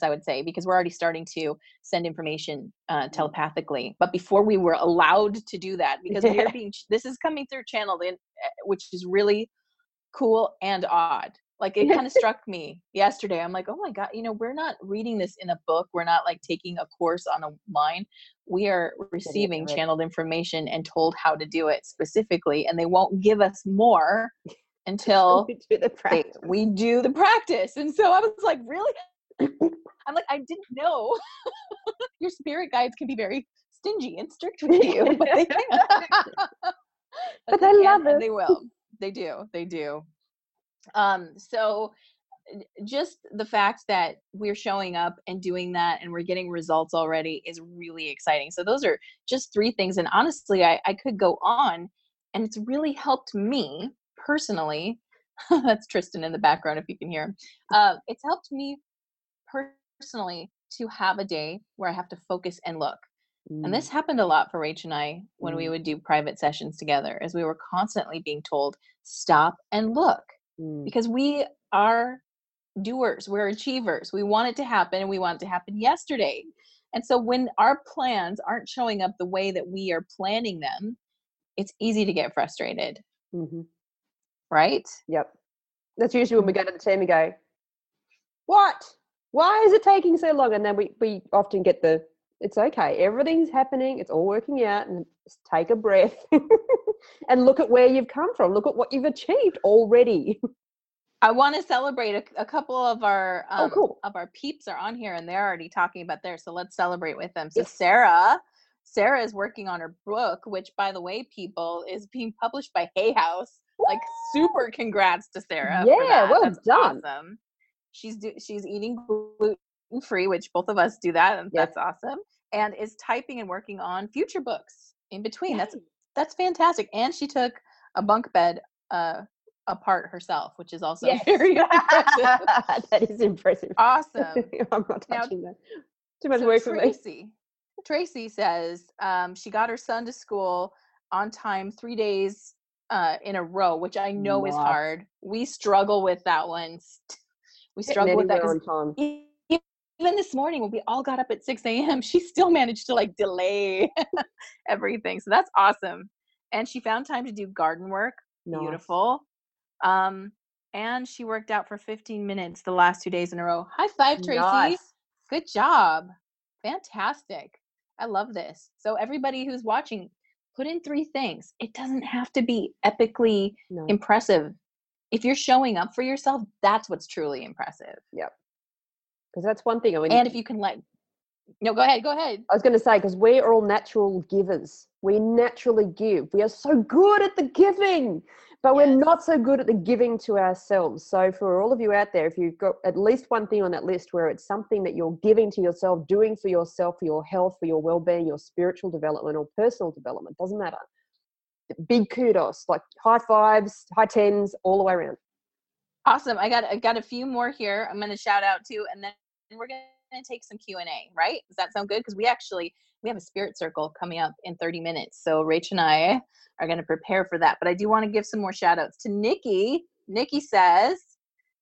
[0.03, 3.95] i would say because we're already starting to send information uh, telepathically.
[3.99, 7.63] But before we were allowed to do that because we're being this is coming through
[7.67, 9.49] channeled in uh, which is really
[10.13, 11.31] cool and odd.
[11.59, 13.39] Like it kind of struck me yesterday.
[13.39, 15.87] I'm like oh my god you know we're not reading this in a book.
[15.93, 18.05] We're not like taking a course on a line.
[18.45, 23.21] We are receiving channeled information and told how to do it specifically and they won't
[23.21, 24.29] give us more
[24.85, 27.75] until We do the they, we do the practice.
[27.75, 28.93] And so i was like really
[29.41, 31.17] i'm like i didn't know.
[32.19, 35.63] Your spirit guides can be very stingy and strict with you but they can
[37.47, 38.19] But they can love it.
[38.19, 38.61] they will.
[38.99, 39.43] They do.
[39.53, 40.03] They do.
[40.95, 41.93] Um so
[42.85, 47.41] just the fact that we're showing up and doing that and we're getting results already
[47.45, 48.51] is really exciting.
[48.51, 48.97] So those are
[49.27, 51.89] just three things and honestly i, I could go on
[52.33, 54.99] and it's really helped me personally.
[55.49, 57.35] That's tristan in the background if you can hear him.
[57.73, 58.77] Uh, it's helped me
[59.51, 62.97] personally to have a day where i have to focus and look
[63.49, 65.69] and this happened a lot for Rach and I when we Mm.
[65.69, 70.21] would do private sessions together, as we were constantly being told, stop and look,
[70.59, 70.83] Mm.
[70.83, 72.21] because we are
[72.81, 74.11] doers, we're achievers.
[74.11, 76.43] We want it to happen and we want it to happen yesterday.
[76.93, 80.97] And so when our plans aren't showing up the way that we are planning them,
[81.55, 83.01] it's easy to get frustrated,
[83.33, 83.65] Mhm.
[84.51, 84.87] right?
[85.07, 85.33] Yep.
[85.95, 87.33] That's usually when we go to the team and go,
[88.45, 88.96] What?
[89.37, 90.55] Why is it taking so long?
[90.55, 92.03] And then we, we often get the,
[92.41, 92.97] It's okay.
[92.97, 93.99] Everything's happening.
[93.99, 94.87] It's all working out.
[94.87, 96.15] And just take a breath
[97.29, 98.55] and look at where you've come from.
[98.55, 100.41] Look at what you've achieved already.
[101.21, 103.99] I want to celebrate a, a couple of our um, Oh, cool.
[104.03, 106.43] of our peeps are on here and they're already talking about theirs.
[106.43, 107.51] So let's celebrate with them.
[107.51, 107.71] So Yes.
[107.71, 108.39] Sarah,
[108.85, 112.89] Sarah is working on her book, which by the way, people is being published by
[112.95, 113.59] Hay House.
[113.77, 113.99] Like
[114.33, 115.83] super congrats to Sarah.
[115.85, 117.01] for Yeah, well That's done.
[117.05, 117.37] Awesome.
[117.97, 119.57] She's do, she's eating gluten
[120.03, 121.73] free, which both of us do that, and Yes.
[121.73, 122.19] that's awesome.
[122.53, 125.57] And is typing and working on future books in between.
[125.57, 125.81] That's Yay.
[126.15, 126.89] that's fantastic.
[126.93, 127.53] And she took
[127.95, 129.21] a bunk bed uh,
[129.65, 131.23] apart herself, which is also Yes.
[131.25, 132.39] very impressive.
[132.91, 133.73] that is impressive.
[133.77, 134.43] Awesome.
[134.71, 135.55] I'm not Now- touching that.
[136.21, 136.79] Too much So work for me.
[136.79, 137.29] Tracy,
[137.85, 140.73] Tracy says um, she got her son to school
[141.11, 142.53] on time three days
[142.89, 145.05] uh, in a row, which I know is hard.
[145.21, 146.79] We struggle with that one.
[147.77, 148.41] We struggle with that
[149.99, 152.93] even this morning when we all got up at 6 a.m., she still managed to
[152.93, 153.91] like delay
[154.69, 155.19] everything.
[155.19, 156.09] So that's awesome.
[156.51, 158.13] And she found time to do garden work.
[158.45, 158.61] Nice.
[158.61, 159.21] Beautiful.
[159.83, 160.31] Um,
[160.73, 163.67] and she worked out for 15 minutes the last two days in a row.
[163.75, 164.39] High five, Tracy.
[164.41, 164.93] Nice.
[165.29, 166.07] Good job.
[166.63, 167.59] Fantastic.
[167.99, 168.69] I love this.
[168.77, 170.09] So everybody who's watching,
[170.55, 171.53] put in three things.
[171.59, 173.85] It doesn't have to be epically No.
[173.87, 174.53] impressive.
[175.11, 177.95] If you're showing up for yourself, that's what's truly impressive.
[178.13, 178.33] Yep.
[179.31, 179.97] Because that's one thing.
[179.97, 180.79] I mean, And if you can let
[181.61, 182.03] No, go ahead.
[182.03, 182.43] Go ahead.
[182.49, 184.87] I was going to say, because we're all natural givers.
[185.01, 186.27] We naturally give.
[186.33, 188.21] We are so good at the giving,
[188.63, 191.05] but we're not so good at the giving to ourselves.
[191.05, 193.71] So, for all of you out there, if you've got at least one thing on
[193.71, 197.23] that list where it's something that you're giving to yourself, doing for yourself, for your
[197.23, 200.77] health, for your well being, your spiritual development, or personal development, doesn't matter.
[201.87, 205.17] Big kudos, like high fives, high tens, all the way around.
[206.05, 206.37] Awesome.
[206.37, 207.87] I got I got a few more here.
[207.91, 209.11] I'm going to shout out to, and then
[209.51, 209.81] we're going
[210.13, 211.11] to take some Q and A.
[211.15, 211.41] Right?
[211.49, 211.99] Does that sound good?
[211.99, 215.21] Because we actually we have a spirit circle coming up in 30 minutes.
[215.23, 216.21] So Rach and I
[216.59, 217.57] are going to prepare for that.
[217.59, 219.83] But I do want to give some more shout outs to Nikki.
[220.07, 220.99] Nikki says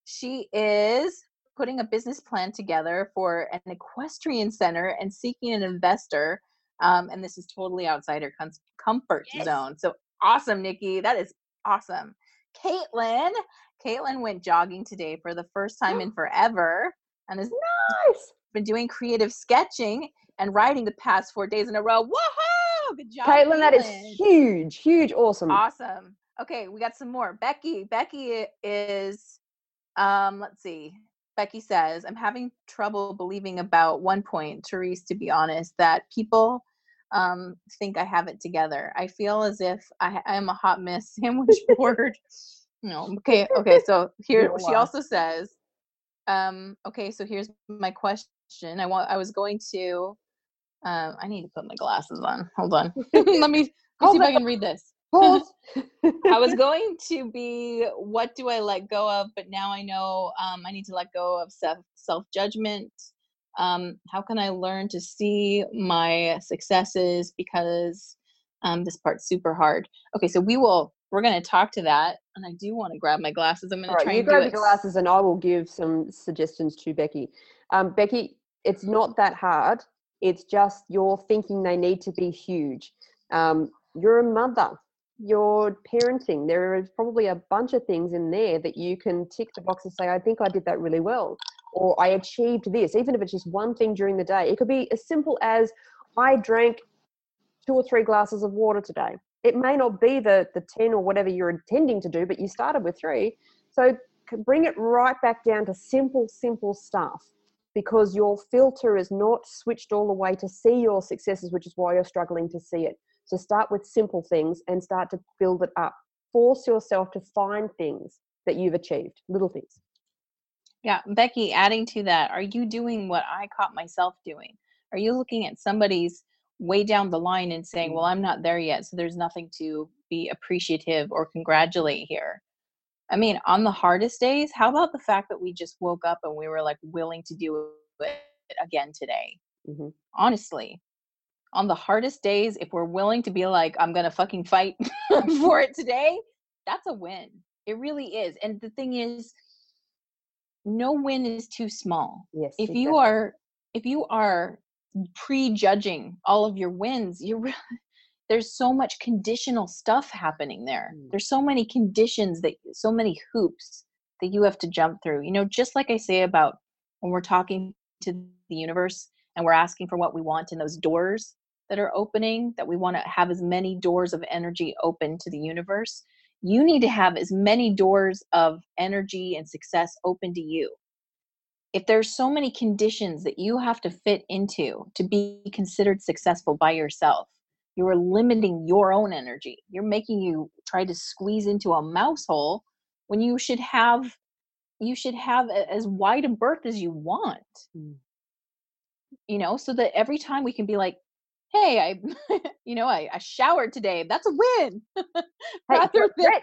[0.06, 1.26] she is
[1.58, 6.41] putting a business plan together for an equestrian center and seeking an investor.
[6.82, 8.52] Um, and this is totally outside her com-
[8.84, 9.46] comfort Yes.
[9.46, 9.78] zone.
[9.78, 11.00] So awesome, Nikki.
[11.00, 11.34] That is
[11.66, 12.16] awesome.
[12.64, 13.32] Caitlin,
[13.86, 16.94] Caitlin went jogging today for the first time in forever
[17.30, 18.34] and has Nice.
[18.54, 20.10] been doing creative sketching
[20.40, 22.04] and writing the past four days in a row.
[22.04, 22.98] Woohoo!
[22.98, 25.52] Good job, Caitlin, that is huge, huge, awesome.
[25.52, 26.16] Awesome.
[26.42, 27.34] Okay, we got some more.
[27.34, 27.86] Becky.
[27.86, 29.40] Becky is
[29.98, 30.94] um let's see.
[31.36, 36.63] Becky says, I'm having trouble believing about one point, Therese, to be honest, that people
[37.12, 38.91] um think I have it together.
[38.95, 42.17] I feel as if I I'm a hot mess sandwich board.
[42.82, 43.80] no, okay, okay.
[43.86, 45.54] So here she also says,
[46.28, 48.80] um, okay, so here's my question.
[48.80, 50.17] I want I was going to
[50.86, 52.50] um I need to put my glasses on.
[52.58, 52.93] Hold on.
[53.13, 54.94] let me let see if I can read this.
[55.13, 60.32] I was going to be what do I let go of, but now I know
[60.41, 62.91] um, I need to let go of self self judgment.
[63.58, 68.18] Um, how can I learn to see my successes because
[68.65, 69.88] um, this part's super hard.
[70.15, 73.00] Okay, so we will we're going to talk to that, and I do want to
[73.00, 73.72] grab my glasses.
[73.72, 76.12] I'm going All to try you and grab your glasses and I will give some
[76.12, 77.30] suggestions to Becky.
[77.72, 79.82] Um, Becky, it's not that hard.
[80.22, 82.91] It's just you're thinking they need to be huge.
[83.32, 84.72] Um, you're a mother.
[85.17, 89.62] You're There are probably a bunch of things in there that you can tick the
[89.62, 91.38] box and say, I think I did that really well.
[91.73, 94.49] Or I achieved this, even if it's just one thing during the day.
[94.49, 95.71] It could be as simple as
[96.17, 96.80] I drank
[97.65, 99.15] two or three glasses of water today.
[99.43, 102.47] It may not be the, the 10 or whatever you're intending to do, but you
[102.47, 103.38] started with three.
[103.71, 103.95] So
[104.39, 107.23] bring it right back down to simple, simple stuff
[107.73, 111.73] because your filter is not switched all the way to see your successes, which is
[111.75, 112.97] why you're struggling to see it.
[113.26, 115.96] So start with simple things and start to build it up.
[116.32, 119.80] Force yourself to find things that you've achieved, little things.
[120.84, 124.56] Yeah, Becky, adding to that, are you doing what I caught myself doing?
[124.92, 126.24] Are you looking at somebody's
[126.60, 129.90] way down the line and saying, well, I'm not there yet, so there's nothing to
[130.10, 132.44] be appreciative or congratulate here?
[133.10, 136.20] I mean, on the hardest days, how about the fact that we just woke up
[136.24, 138.20] and we were like willing to do it
[138.64, 139.40] again today?
[139.68, 139.92] Mhm.
[140.14, 140.80] Honestly,
[141.56, 144.76] on the hardest days, if we're willing to be like, I'm going to fucking fight
[145.39, 146.20] for it today,
[146.68, 147.30] that's a win.
[147.65, 148.36] It really is.
[148.44, 149.34] And the thing is,
[150.65, 152.56] no win is too small Yes.
[152.58, 153.36] if you are
[153.76, 154.60] if you are
[155.13, 157.54] prejudging all of your wins you're re-
[158.30, 161.12] there's so much conditional stuff happening there Mm.
[161.12, 163.86] there's so many conditions that so many hoops
[164.22, 166.58] that you have to jump through you know just like i say about
[167.02, 168.13] when we're talking to
[168.50, 171.36] the universe and we're asking for what we want in those doors
[171.69, 175.30] that are opening that we want to have as many doors of energy open to
[175.30, 176.04] the universe
[176.41, 180.75] you need to have as many doors of energy and success open to you.
[181.73, 186.56] If there's so many conditions that you have to fit into to be considered successful
[186.56, 187.28] by yourself
[187.75, 189.58] you are limiting your own energy.
[189.69, 192.63] You're making you try to squeeze into a mouse hole
[193.08, 194.15] when you should have
[194.80, 197.43] you should have as wide a berth as you want.
[197.75, 197.95] Mm.
[199.28, 200.97] you know so that every time we can be like
[201.56, 204.82] hey i you know i, I showered today that's a win
[205.70, 205.80] Hey,
[206.18, 206.41] than.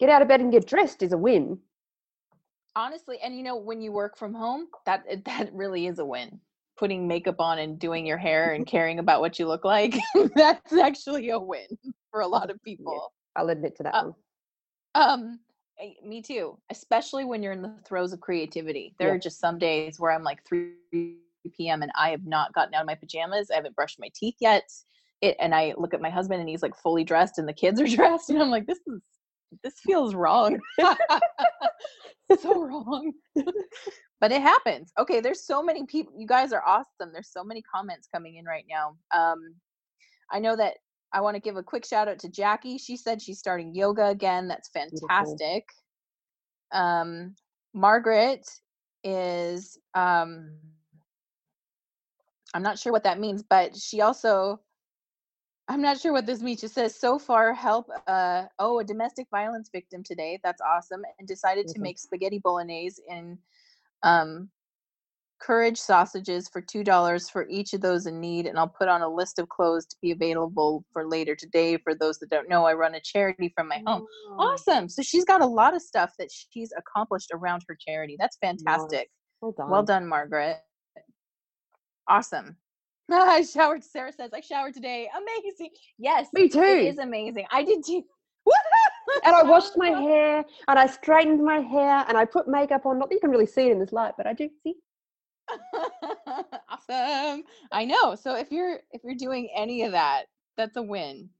[0.00, 1.58] Get out of bed and get dressed is a win.
[2.76, 6.04] honestly and you know when you work from home that eh, that really is a
[6.04, 6.40] win
[6.76, 9.96] putting makeup on and doing your hair and caring about what you look like
[10.36, 11.66] that's actually a win
[12.12, 14.14] for a lot of people I'll admit to that Uh, one.
[14.94, 15.40] um
[15.80, 16.58] eh, me too.
[16.70, 18.94] Especially when you're in the throes of creativity.
[18.98, 19.14] There Yeah.
[19.14, 20.44] are just some days where I'm like
[21.48, 21.82] 3 p.m.
[21.82, 23.50] and I have not gotten out of my pajamas.
[23.50, 24.70] I haven't brushed my teeth yet.
[25.20, 27.80] It and I look at my husband and he's like fully dressed and the kids
[27.80, 29.00] are dressed and I'm like, this is
[29.62, 30.58] this feels wrong.
[32.40, 33.12] so wrong.
[34.20, 34.92] but it happens.
[34.98, 36.12] Okay, there's so many people.
[36.16, 37.12] You guys are awesome.
[37.12, 38.96] There's so many comments coming in right now.
[39.14, 39.54] Um,
[40.30, 40.74] I know that
[41.12, 42.78] I want to give a quick shout out to Jackie.
[42.78, 44.48] She said she's starting yoga again.
[44.48, 45.08] That's Beautiful.
[45.08, 45.64] fantastic.
[46.72, 47.34] Um,
[47.72, 48.46] Margaret
[49.04, 50.50] is um,
[52.54, 54.60] I'm not sure what that means, but she also
[55.70, 56.60] I'm not sure what this means.
[56.60, 60.40] She says so far help uh oh a domestic violence victim today.
[60.42, 61.02] That's awesome.
[61.18, 63.38] And decided to make spaghetti bolognese in
[64.02, 64.50] um
[65.40, 69.02] courage sausages for two dollars for each of those in need and i'll put on
[69.02, 72.64] a list of clothes to be available for later today for those that don't know
[72.64, 74.04] i run a charity from my home
[74.38, 78.36] awesome so she's got a lot of stuff that she's accomplished around her charity that's
[78.38, 79.70] fantastic Well done.
[79.70, 80.58] well done margaret
[82.08, 82.56] awesome
[83.10, 86.60] i showered sarah says i showered today amazing yes Me too.
[86.60, 88.04] it is amazing i did too
[89.24, 92.98] and I washed my hair and I straightened my hair and I put makeup on.
[92.98, 94.74] Not that you can really see it in this light, but I do see.
[96.68, 97.44] awesome.
[97.72, 98.14] I know.
[98.14, 100.24] So if you're if you're doing any of that,
[100.56, 101.30] that's a win.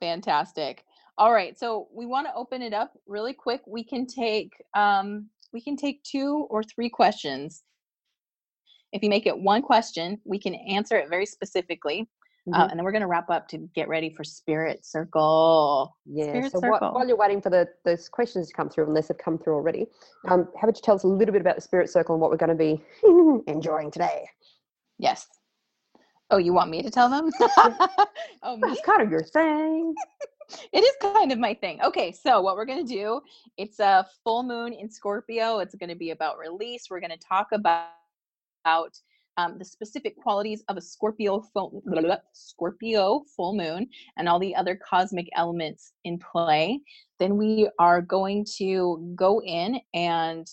[0.00, 0.84] Fantastic.
[1.16, 1.58] All right.
[1.58, 3.62] So we want to open it up really quick.
[3.66, 7.62] We can take um we can take two or three questions.
[8.92, 12.08] If you make it one question, we can answer it very specifically.
[12.54, 12.70] Uh, Mhm.
[12.70, 15.94] and then we're going to wrap up to get ready for Spirit Circle.
[16.06, 16.24] yeah.
[16.24, 16.92] Spirit So Circle.
[16.92, 19.86] while you're waiting for the those questions to come through, unless they've come through already,
[20.28, 22.30] um, how about you tell us a little bit about the Spirit Circle and what
[22.30, 22.82] we're going to be
[23.46, 24.26] enjoying today?
[24.98, 25.26] Yes.
[26.30, 27.30] Oh, you want me to tell them?
[28.42, 28.68] oh, me?
[28.68, 29.94] That's kind of your thing.
[30.72, 31.82] it is kind of my thing.
[31.82, 33.20] Okay, so what we're going to do,
[33.58, 35.58] it's a full moon in Scorpio.
[35.58, 36.88] It's going to be about release.
[36.90, 37.88] We're going to talk about,
[38.64, 38.98] about
[39.36, 41.82] um, the specific qualities of a Scorpio full,
[42.32, 46.80] Scorpio full moon and all the other cosmic elements in play.
[47.20, 50.46] Then we are going to go in and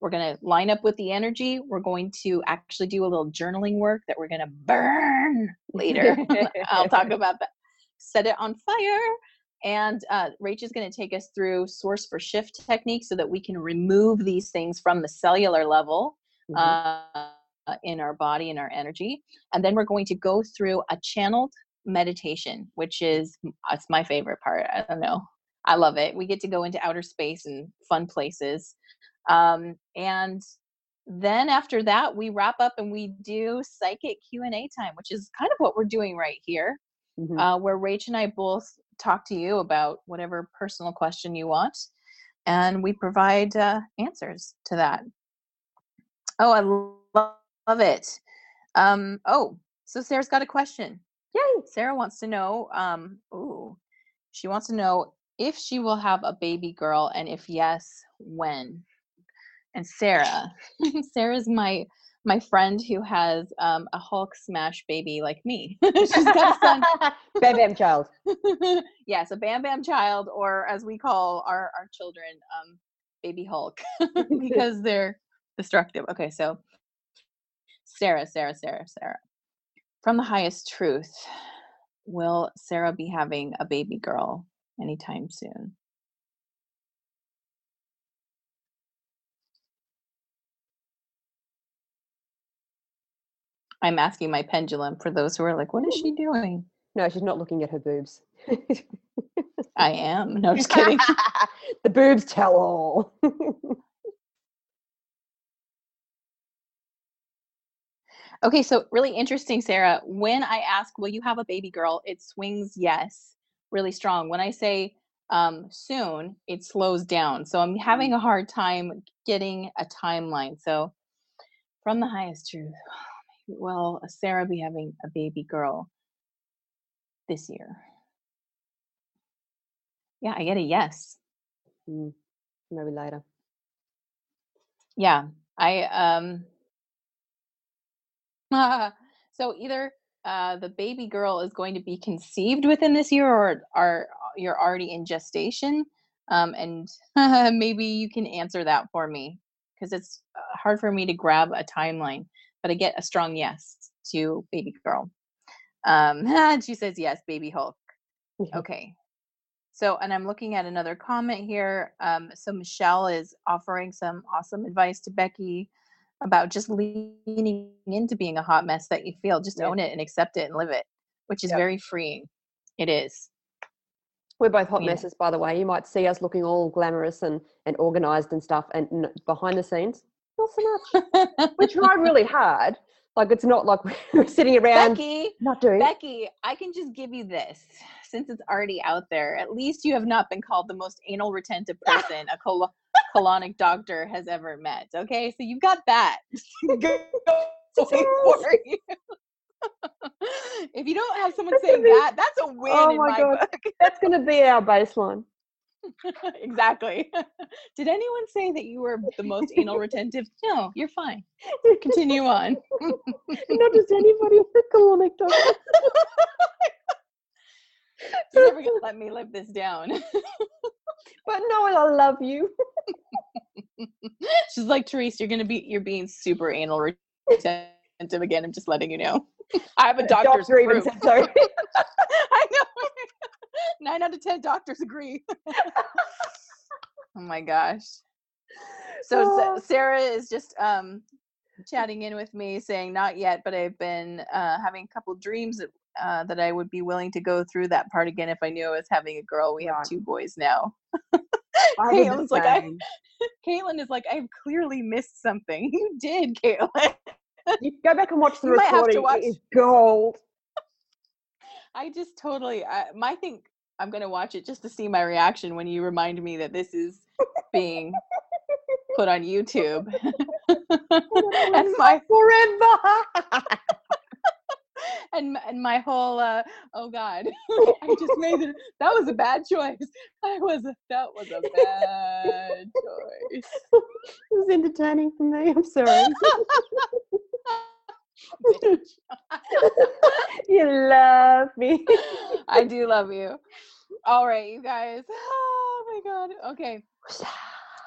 [0.00, 1.58] we're going to line up with the energy.
[1.58, 6.16] We're going to actually do a little journaling work that we're going to burn later.
[6.68, 7.48] I'll talk about that.
[7.96, 9.14] Set it on fire.
[9.64, 13.28] And uh, Rach is going to take us through source for shift technique so that
[13.28, 16.16] we can remove these things from the cellular level
[16.50, 16.56] Mhm.
[17.14, 17.28] uh,
[17.82, 19.22] in our body and our energy.
[19.52, 21.52] And then we're going to go through a channeled
[21.86, 23.36] meditation, which is
[23.72, 24.66] it's my favorite part.
[24.72, 25.22] I don't know.
[25.64, 26.14] I love it.
[26.14, 28.74] We get to go into outer space and fun places.
[29.28, 30.42] Um, and
[31.06, 35.50] then after that, we wrap up and we do psychic Q&A time, which is kind
[35.50, 36.78] of what we're doing right here
[37.18, 37.38] Mhm.
[37.38, 38.66] uh, where Rach and I both
[38.98, 41.76] talk to you about whatever personal question you want,
[42.46, 45.02] and we provide uh, answers to that.
[46.38, 47.34] Oh, I lo-
[47.68, 48.20] love it.
[48.74, 50.98] Um, oh, so Sarah's got a question.
[51.34, 51.62] Yay!
[51.66, 52.68] Sarah wants to know.
[52.74, 53.76] Um, ooh,
[54.32, 58.82] she wants to know if she will have a baby girl, and if yes, when.
[59.74, 60.50] And Sarah,
[61.12, 61.84] Sarah's my
[62.24, 65.78] my friend who has um, a Hulk smash baby like me.
[65.96, 66.82] She's got a son
[67.40, 68.08] Bam Bam Child.
[69.06, 72.26] yes, a Bam Bam child, or as we call our our children,
[72.58, 72.78] um,
[73.22, 73.80] baby Hulk,
[74.40, 75.20] because they're
[75.56, 76.06] destructive.
[76.10, 76.58] Okay, so
[77.98, 79.18] Sarah, Sarah, Sarah, Sarah.
[80.04, 81.12] From the highest truth,
[82.06, 84.46] will Sarah be having a baby girl
[84.80, 85.72] anytime soon?
[93.82, 96.02] I'm asking my pendulum for those who are like, what is hmm.
[96.02, 96.64] she doing?
[96.94, 98.20] No, she's not looking at her boobs.
[99.76, 100.40] I am.
[100.40, 100.98] No, just kidding.
[101.82, 103.12] the boobs tell all.
[108.44, 110.00] Okay, so really interesting, Sarah.
[110.04, 112.00] When I ask, will you have a baby girl?
[112.04, 113.34] It swings yes,
[113.72, 114.28] really strong.
[114.28, 114.94] When I say
[115.30, 117.44] um, soon, it slows down.
[117.46, 120.60] So I'm having a hard time getting a timeline.
[120.60, 120.92] So,
[121.82, 122.72] from the highest truth,
[123.48, 125.88] will Sarah be having a baby girl
[127.28, 127.76] this year?
[130.20, 131.16] Yeah, I get a yes.
[131.88, 132.12] Mm,
[132.70, 133.24] Maybe later.
[134.96, 136.44] Yeah, I um
[139.32, 139.92] so either
[140.24, 144.60] uh the baby girl is going to be conceived within this year or are you're
[144.60, 145.84] already in gestation
[146.28, 146.88] um and
[147.56, 149.38] maybe you can answer that for me
[149.74, 152.24] because it's uh, hard for me to grab a timeline
[152.62, 155.10] but I get a strong yes to baby girl.
[155.86, 157.76] Um and she says yes baby hulk.
[158.54, 158.94] Okay.
[159.72, 161.94] So, and I'm looking at another comment here.
[162.00, 165.70] Um, so Michelle is offering some awesome advice to Becky
[166.22, 169.40] about just leaning into being a hot mess that you feel.
[169.40, 169.66] Just Yeah.
[169.66, 170.84] own it and accept it and live it,
[171.28, 171.58] which is Yep.
[171.58, 172.28] very freeing.
[172.76, 173.30] It is.
[174.40, 174.90] We're both hot Yeah.
[174.92, 175.58] messes, by the way.
[175.58, 179.58] You might see us looking all glamorous and, and organized and stuff, and n- behind
[179.58, 180.04] the scenes,
[180.38, 180.62] not so
[180.94, 181.50] much.
[181.58, 182.76] we try really hard.
[183.16, 183.80] Like it's not like
[184.14, 185.80] we're sitting around Becky, not doing.
[185.80, 187.66] Becky, I can just give you this
[188.04, 189.36] since it's already out there.
[189.36, 192.72] At least you have not been called the most anal retentive person a colo-
[193.14, 194.88] colonic doctor has ever met.
[194.94, 196.18] Okay, so you've got that
[196.66, 197.00] going
[197.76, 198.78] for you.
[200.74, 203.08] if you don't have someone That's saying be- that, that's a win Oh in my
[203.08, 203.38] my God.
[203.40, 203.50] book.
[203.80, 205.24] That's going to be our baseline.
[206.42, 207.10] exactly.
[207.76, 210.26] Did anyone say that you were the most anal retentive?
[210.44, 211.22] No, you're fine.
[211.82, 212.56] Continue on.
[212.80, 215.54] not just anybody with a colonic doctor.
[218.34, 219.90] You're never gonna let me live this down.
[221.26, 222.50] But no, I love you.
[224.54, 228.44] She's like, Therese, you're gonna be you're being super anal retentive again.
[228.44, 229.26] I'm just letting you know.
[229.76, 231.26] I have a doctor's Doctor even said so.
[232.32, 232.88] I know.
[233.80, 235.24] Nine out of ten doctors agree.
[235.48, 235.52] oh
[237.16, 237.84] my gosh.
[239.02, 239.60] So Oh.
[239.64, 241.02] Sarah is just um
[241.68, 245.58] chatting in with me saying not yet, but I've been uh, having a couple dreams
[245.58, 245.70] that,
[246.02, 248.66] uh, that I would be willing to go through that part again if I knew
[248.66, 249.54] I was having a girl.
[249.54, 250.74] We have two boys now.
[251.80, 252.70] Caitlin's like, I-.
[253.46, 255.70] Caitlin is like, I've clearly missed something.
[255.72, 256.94] You did, Caitlin.
[257.62, 259.02] You go back and watch the You might have to recording.
[259.02, 260.16] watch- It is gold.
[261.74, 262.64] I just totally.
[262.64, 263.42] I, my thing.
[263.80, 266.74] I'm gonna watch it just to see my reaction when you remind me that this
[266.74, 266.98] is
[267.52, 267.92] being
[268.96, 269.86] put on YouTube.
[270.48, 273.42] and my forever.
[275.12, 276.42] and and my whole uh,
[276.74, 277.26] oh god,
[277.82, 278.54] I just made it.
[278.80, 279.76] That was a bad choice.
[280.24, 283.50] I was that was a bad choice.
[283.72, 283.82] it
[284.32, 285.50] was entertaining for me.
[285.50, 286.04] I'm sorry.
[290.48, 291.84] You love me.
[292.48, 293.36] I do love you.
[294.04, 295.04] All right, you guys.
[295.90, 296.52] Oh my god.
[296.52, 296.82] Okay.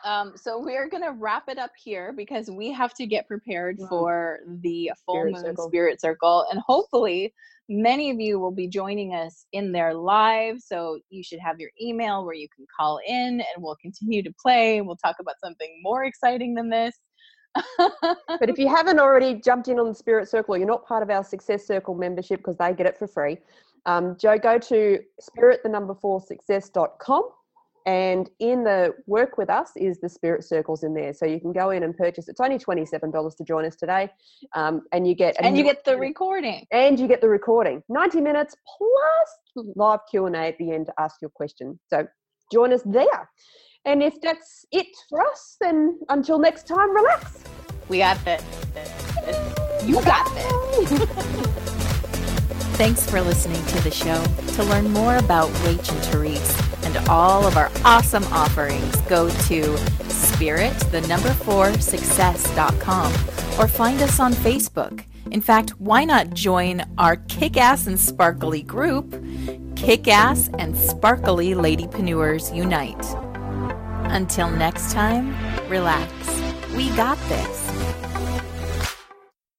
[0.03, 3.89] Um, so we're gonna wrap it up here because we have to get prepared Right.
[3.89, 5.67] for the full Spirit moon circle.
[5.67, 7.33] spirit circle, and hopefully
[7.69, 10.59] many of you will be joining us in there live.
[10.59, 14.33] So you should have your email where you can call in, and we'll continue to
[14.41, 14.81] play.
[14.81, 16.95] We'll talk about something more exciting than this.
[17.77, 21.09] But if you haven't already jumped in on the Spirit Circle, you're not part of
[21.09, 23.37] our Success Circle membership because they get it for free.
[23.85, 27.23] Um, Joe, go to spirit the number four success.com
[27.85, 31.13] and in the work with us is the Spirit Circles in there.
[31.13, 32.27] So you can go in and purchase.
[32.27, 34.09] It's only $27 to join us today.
[34.55, 36.65] Um, and you get and you get the recording.
[36.71, 41.15] and you get the recording 90 minutes plus live q&a at the end to ask
[41.21, 42.07] your question so
[42.51, 43.29] join us there
[43.85, 47.43] and if that's it for us then until next time relax
[47.89, 48.41] We got this.
[49.85, 50.89] You got this.
[52.77, 54.23] Thanks for listening to the show.
[54.55, 59.77] To learn more about Rach and Therese and all of our awesome offerings, go to
[60.09, 63.11] spirit, the number four, success.com
[63.59, 65.05] or find us on Facebook.
[65.31, 69.15] In fact, why not join our kick ass and sparkly group,
[69.81, 73.03] Kick Ass and Sparkly lady Ladypreneurs Unite.
[74.13, 75.35] Until next time,
[75.69, 76.11] relax.
[76.75, 78.30] We got this.